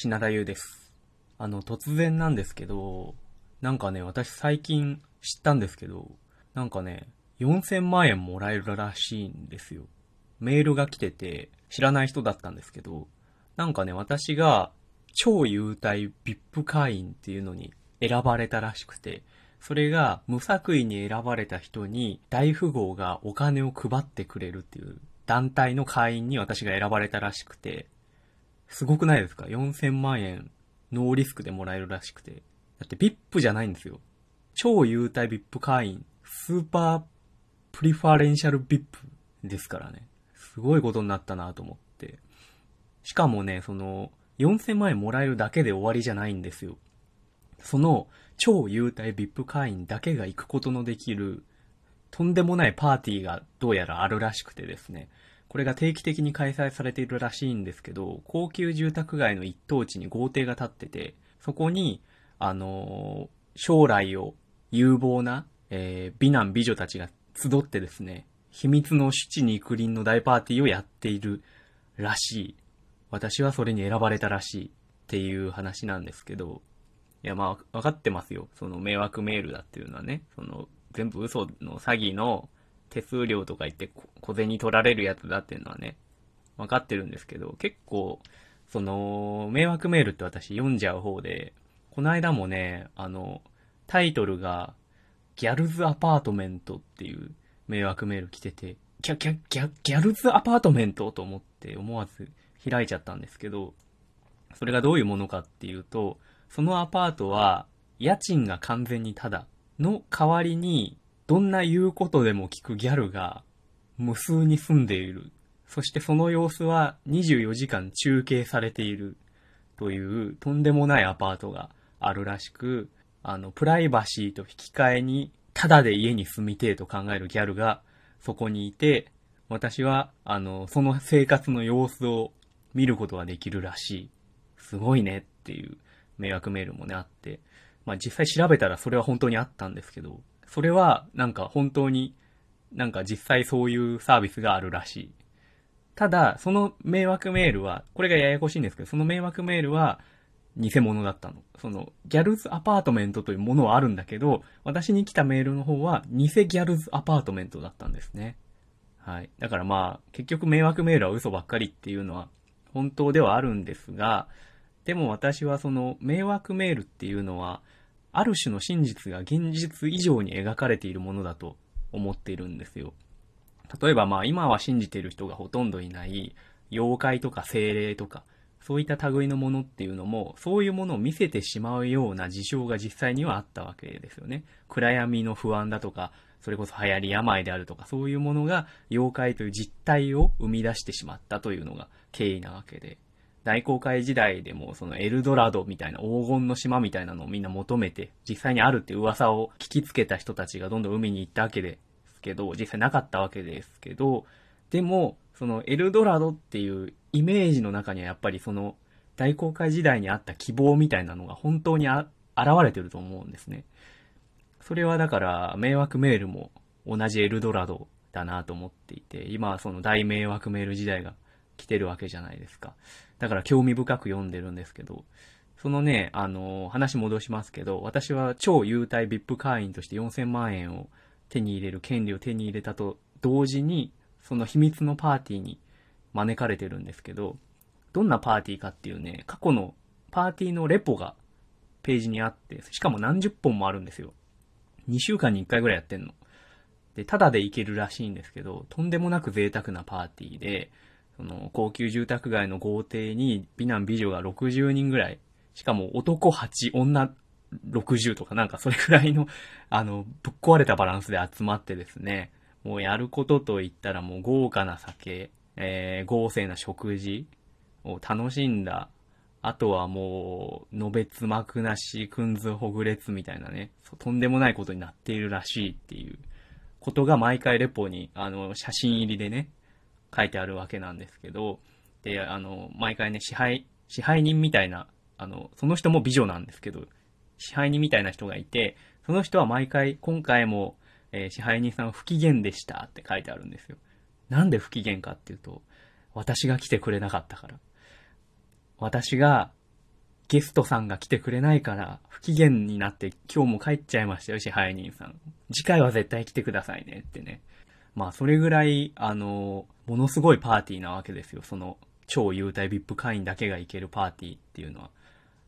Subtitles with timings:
[0.00, 0.92] 品田優です。
[1.38, 3.16] あの、突然なんですけど、
[3.60, 6.12] なんかね、私最近知ったんですけど、
[6.54, 7.08] なんかね、
[7.40, 9.88] 4000万円もらえるらしいんですよ。
[10.38, 13.08] メールが来てて、知らない人だったんですけど、
[13.56, 14.70] なんかね、私が
[15.14, 19.24] 超優待 VIP 会員っていうのに選ばれたらしくて、
[19.60, 27.88] それが無作為に選ばれた人に大富豪がお金を配ってくれるっていう団体の会員に私が選ばれたらしくて、
[28.68, 30.50] すごくないですか ?4000 万円
[30.92, 32.42] ノーリスクでもらえるらしくて。
[32.78, 34.00] だって VIP じゃないんですよ。
[34.54, 38.84] 超優待 VIP 会員、 Super Preferential VIP
[39.44, 40.08] ですからね。
[40.34, 42.18] すごいことになったなと思って。
[43.02, 46.78] しかもね、その、4000万円もらえるだけで終わりじゃないんですよ。
[47.60, 51.44] その、超優待 VIP 会員だけが行くことのできる、
[52.10, 55.08] とんでもないパーティーがどうやらあるらしくてですね。
[55.48, 62.02] これが定期的に開催されているらしいんですけど、高級住宅街の一等地に豪邸が建ってて、そこに、
[62.38, 64.34] あの、将来を
[64.70, 71.42] 有望な、えー、美男美女たちが集ってですね、秘密の七肉林の大パーティーをやっている
[71.96, 72.56] らしい。
[73.10, 74.70] 私はそれに選ばれたらしいっ
[75.06, 76.60] ていう話なんですけど、
[77.24, 78.48] いやまあ、わかってますよ。
[78.58, 82.48] その迷惑メールだっていうのはね、その全部嘘の詐欺の
[82.90, 85.96] 手数料とか言って小銭取られるやつだっていうのはね、
[86.56, 88.20] 分かってるんですけど、結構、
[88.70, 91.52] その、迷惑メールって私読んじゃう方で、
[91.90, 93.42] この間もね、あの、
[93.86, 94.74] タイトルが、
[95.36, 97.30] ギャルズアパートメントっていう
[97.68, 102.28] 迷惑メール来てて、ギャ、ギャ、ギャ、ギャルズアパートメントと思って思わず
[102.68, 103.74] 開いちゃったんですけど、
[104.54, 107.66] それがどういうものかっていうと、そのアパートは、
[108.00, 109.46] 家賃が完全にタダ
[109.78, 110.98] の代わりに、
[111.28, 113.42] どんな言うことでも聞くギャルが
[113.98, 115.30] 無数に住んでいる。
[115.66, 119.18] そしてその様子は24時間中継されている
[119.76, 121.68] というとんでもないアパートが
[122.00, 122.88] あるらしく、
[123.22, 127.82] あの、プライバシーと引き換えに、ただで家に住みてえと考えるギャルが
[128.20, 129.12] そこにいて、
[129.50, 132.32] 私は、あの、その生活の様子を
[132.72, 134.10] 見ることができるらしい。
[134.56, 135.76] すごいねっていう
[136.16, 137.40] 迷惑メールもね、あって。
[137.84, 142.14] まあ実際調べたらそれは本当にあったんですけど、それは、なんか本当に、
[142.72, 145.10] なんか実際そういうサービスがあるらしい。
[145.94, 150.00] ただ、その迷惑メールは、これがややこしいんですけど、その迷惑メールは、
[150.56, 151.42] 偽物だったの。
[151.58, 158.36] その、ギャルズアパートメントというものはあるんだけど、私に来たメールの方は、偽ギャルズアパートメントだったんですね。
[158.98, 159.30] はい。
[159.38, 162.28] だからまあ、結局迷惑メールは嘘ばっかりっていうのは、
[162.74, 164.28] 本当ではあるんですが、
[164.84, 167.60] でも私はその、迷惑メールっていうのは、
[168.18, 171.56] ある種の真実が現実以上に描かれているものだと
[171.92, 172.92] 思っているんですよ。
[173.80, 176.34] 例えばまあ今は信じている人がほとんどいない
[176.72, 178.24] 妖怪とか精霊とか
[178.60, 184.42] そういった類のものっていうのもそういうものを見せてしまうような事象が実際にはあったわけですよね。
[184.68, 192.98] 暗闇の不安だとかそれこそ流行り病であるとかそういうものが妖怪という実態を生み出してしまったというのが経緯なわけで。
[193.48, 201.78] 大航海時代でもそのエルドラドみたいな黄金の島みたいなのをみんな求めて、実際にあるって噂を聞きつけた人たちがどんどん海に行ったわけで
[202.08, 204.26] すけど、実際なかったわけですけど、
[204.68, 208.76] でも、そのエルドラドっていうイメージの中にはやっぱりその
[209.16, 212.04] 大航海時代にあった希望みたいなのが本当に現
[212.62, 213.64] れてると思うんですね。
[214.60, 216.50] それはだから迷惑メールも
[216.86, 221.14] 同じエルドラドだなと思っていて、今はその大迷惑メール時代が
[221.58, 222.74] 来てるわけじゃないですか。
[223.18, 225.04] だから興味深く読んでるんですけど、
[225.60, 230.88] そのね、あの、話戻しますけど、私は超優待 VIP 会員として4000万円を
[231.28, 233.92] 手に入れる権利を手に入れたと同時に、
[234.22, 235.58] その秘密のパーティーに
[236.14, 237.36] 招かれてるんですけど、
[237.92, 239.74] どんなパーティーかっていうね、過去の
[240.10, 241.14] パーティーのレポが
[241.82, 244.12] ページにあって、しかも何十本もあるんですよ。
[244.88, 246.12] 2週間に1回ぐらいやってんの。
[246.94, 250.70] で、ただで行けるらしいんですけど、とんでもなく贅沢なパーティーで、
[251.18, 255.18] その高級住宅街の豪邸に美男美女が60人ぐらい、
[255.52, 257.12] しかも男8、女
[257.70, 259.26] 60とかなんかそれくらいの、
[259.68, 262.30] あの、ぶっ壊れたバランスで集まってですね、
[262.62, 267.26] もうやることといったらもう豪華な酒、えー、豪勢な食事
[267.84, 268.88] を楽しんだ。
[269.42, 276.18] あとはもう、のべつ幕なし、くんずほぐれつみたいなね、とんでもないことになっているらしいっていう
[276.80, 279.48] ことが毎回レポに、あの、写真入りでね、
[280.14, 281.60] 書いてあるわけなんですけど、
[282.02, 286.86] で、あの、毎回ね、支配、支配人みたいな、あの、その人も美女なんですけど、
[287.38, 288.76] 支配人みたいな人がいて、
[289.06, 290.76] その人は毎回、今回も、
[291.12, 293.76] えー、支配人さん不機嫌でしたって書いてあるんですよ。
[294.28, 295.62] なんで不機嫌かっていうと、
[296.14, 297.58] 私が来てくれなかったから。
[298.78, 299.50] 私が
[300.28, 305.18] ゲストさんが来てくれないから、不機嫌になって今日も帰っちゃいましたよ、支配人さん。
[305.52, 307.40] 次回は絶対来てくださいねってね。
[307.98, 311.42] まあ、それぐらい、あの、ものすごいパーティーなわけですよ。
[311.42, 314.90] その、超優待 VIP 会員だけが行けるパーティーっていうのは。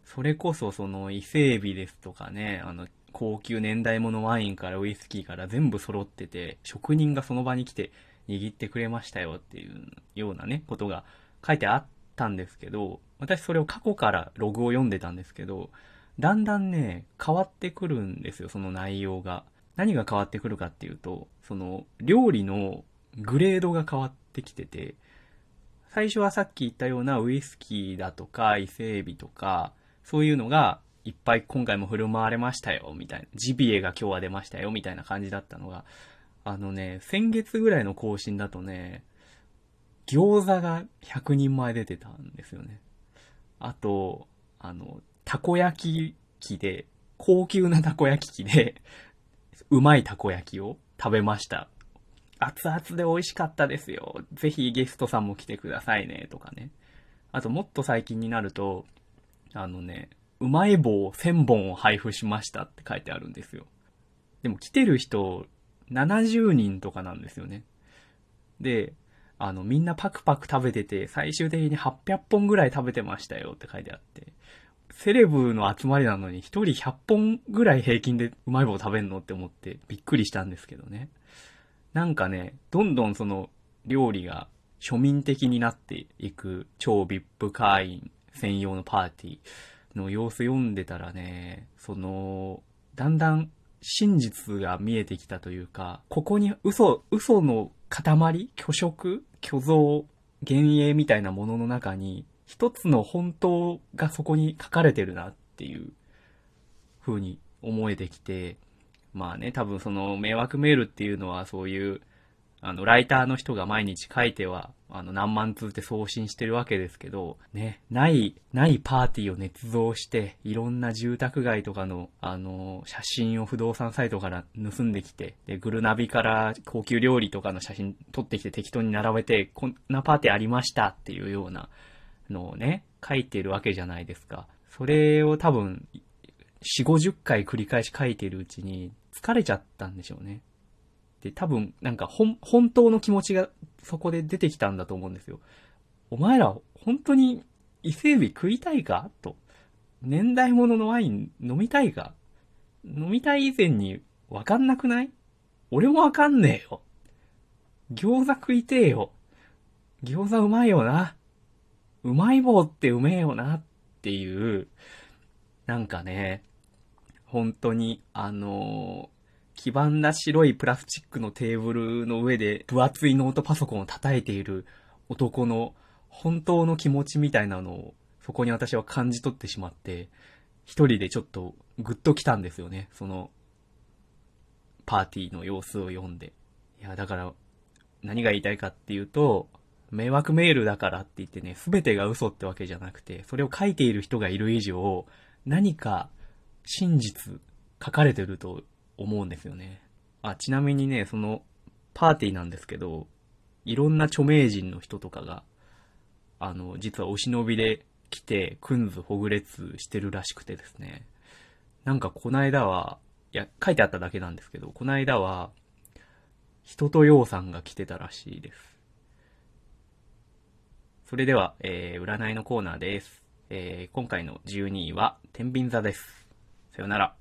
[0.04, 7.92] それこそ、その、伊勢海老ですとかね、あの、高級年代物ワインからウイスキーから全部揃ってて、職人がその場に来て
[8.28, 11.04] 握ってくれましたよっていうようなね、ことが
[11.46, 11.84] 書いてあっ
[12.16, 15.70] たんですけど、私それを過去からログを読んでたんですけど、
[16.18, 19.44] だんだんね、変わってくるんですよ、その内容が。
[19.80, 22.84] 何が変わってくるかっていうと、その、料理の
[23.16, 24.94] グレードが変わってきてて、
[25.88, 29.72] 最初はさっき言ったようなウイスキーだとか伊勢エビとか、
[30.04, 33.26] そういうのがいっぱい今回も振る舞われましたよ、みたいな。
[33.34, 35.86] ジビエが今日は出ましたよ、みたいな感じだったのが、
[36.44, 39.02] あのね、先月ぐらいの更新だとね、
[40.06, 42.82] 餃子が100人前出てたんですよね。
[43.58, 44.28] あと、
[44.58, 46.84] あの、たこ焼き器で、
[47.16, 48.82] 高級なたこ焼き器で、
[49.70, 51.68] うまいたこ焼きを食べました。
[52.40, 54.16] 熱々で美味しかったですよ。
[54.32, 56.70] ぜひゲストさんも来てくださいね、とかね。
[57.32, 58.84] あともっと最近になると、
[59.54, 60.08] あのね、
[60.40, 63.66] うまい棒1000本を配布しましたって書いてあるんですよ。
[64.42, 65.46] でも来てる人
[65.92, 67.62] 70人とかなんですよね。
[68.60, 68.94] で、
[69.38, 74.32] あの、みんなパクパク食べてて、最終的に800本ぐらい食べてましたよって書いてあって。
[75.02, 81.08] セレブの集まりなのに一人100本ぐらい平均でうまい棒食べんのって思ってびっくりしたんですけどね。
[81.94, 83.48] なんかね、どんどんその
[83.86, 84.46] 料理が
[84.78, 92.62] 庶民的になっていく超 VIP 会員専用のパーティーの様子読んでたらね、その、
[92.94, 93.50] だんだん
[93.80, 100.04] 真実が見えてきたというか、ここに嘘、嘘の塊虚飾虚像
[100.42, 105.92] 幻影みたいなものの中に、一つの本当がそこに書かれてるなっていう
[107.00, 108.56] 風に思えてきて、
[109.12, 112.00] まあね、多分その迷惑メールっていうのはそういう、
[112.60, 131.68] あの、ライターの人が毎日書いては、あの、何万通って送信してるわけですけど、ね、ない、ないパーティーを捏造して、いろんな住宅街とかの、あの、写真を不動産サイトから盗んできて、で、グルナビから高級料理とかの写真撮ってきて適当に並べて、こんなパーティーありましたっていうような
[132.32, 134.46] のをね、書いてるわけじゃないですか。
[134.68, 135.86] それを多分、
[136.62, 140.40] 4、50回繰り返し書いてるうちに疲れちゃったんでしょうね。
[141.22, 143.48] で、多分、なんか、ほん、本当の気持ちが
[143.82, 145.40] そこで出てきたんだと思うんですよ。
[146.10, 147.42] お前ら、本当に
[147.82, 149.10] 伊勢海老食いたいか？
[149.22, 149.36] と。
[150.02, 152.14] 年代物のワイン飲みたいか？
[152.84, 155.10] 飲みたい以前にわかんなくない？
[155.70, 156.80] 俺もわかんねえよ。
[157.92, 159.12] 餃子食いてえよ。
[160.02, 161.14] 餃子うまいよな。
[162.02, 163.62] うまい棒ってうめえよなっ
[164.02, 164.68] ていう、
[165.66, 166.42] なんかね、
[167.24, 169.20] 本当に、あのー
[169.62, 174.64] 黄ばんだ白いプラスチックのテーブルの上で分厚いノートパソコンを叩いている
[175.10, 175.74] 男の
[176.08, 177.94] 本当の気持ちみたいなのを
[178.24, 180.08] そこに私は感じ取ってしまって、
[180.64, 182.88] 一人でちょっとグッと来たんですよね。
[182.94, 183.30] その
[184.86, 186.32] パーティーの様子を読んで。
[186.80, 187.30] いや、だから
[188.02, 189.48] 何が言いたいかっていうと、
[189.90, 195.06] 迷惑メールだからって言ってね、すべてが嘘ってわけじゃなくて、それを書いている人がいる以上、
[195.46, 196.08] 何か
[196.64, 197.40] 真実
[197.84, 198.62] 書かれてると
[198.96, 199.82] 思うんですよね。
[200.22, 201.42] あ、ちなみにね、その
[201.94, 203.08] パーティーなんですけど、
[203.64, 205.42] いろんな著名人の人とかが、
[206.38, 211.06] あの、実はお忍びで来て、くんずほぐれつしてるらしくてですね。
[211.84, 212.98] なんかこの間は、
[213.32, 215.50] いや、書いてあっただけなんですけど、この間は、
[216.62, 218.79] 人とようさんが来てたらしいです。
[221.10, 223.24] それでは、えー、占いのコーナーです。
[223.48, 226.28] えー、今回の12位は、天秤座です。
[226.72, 227.16] さよなら。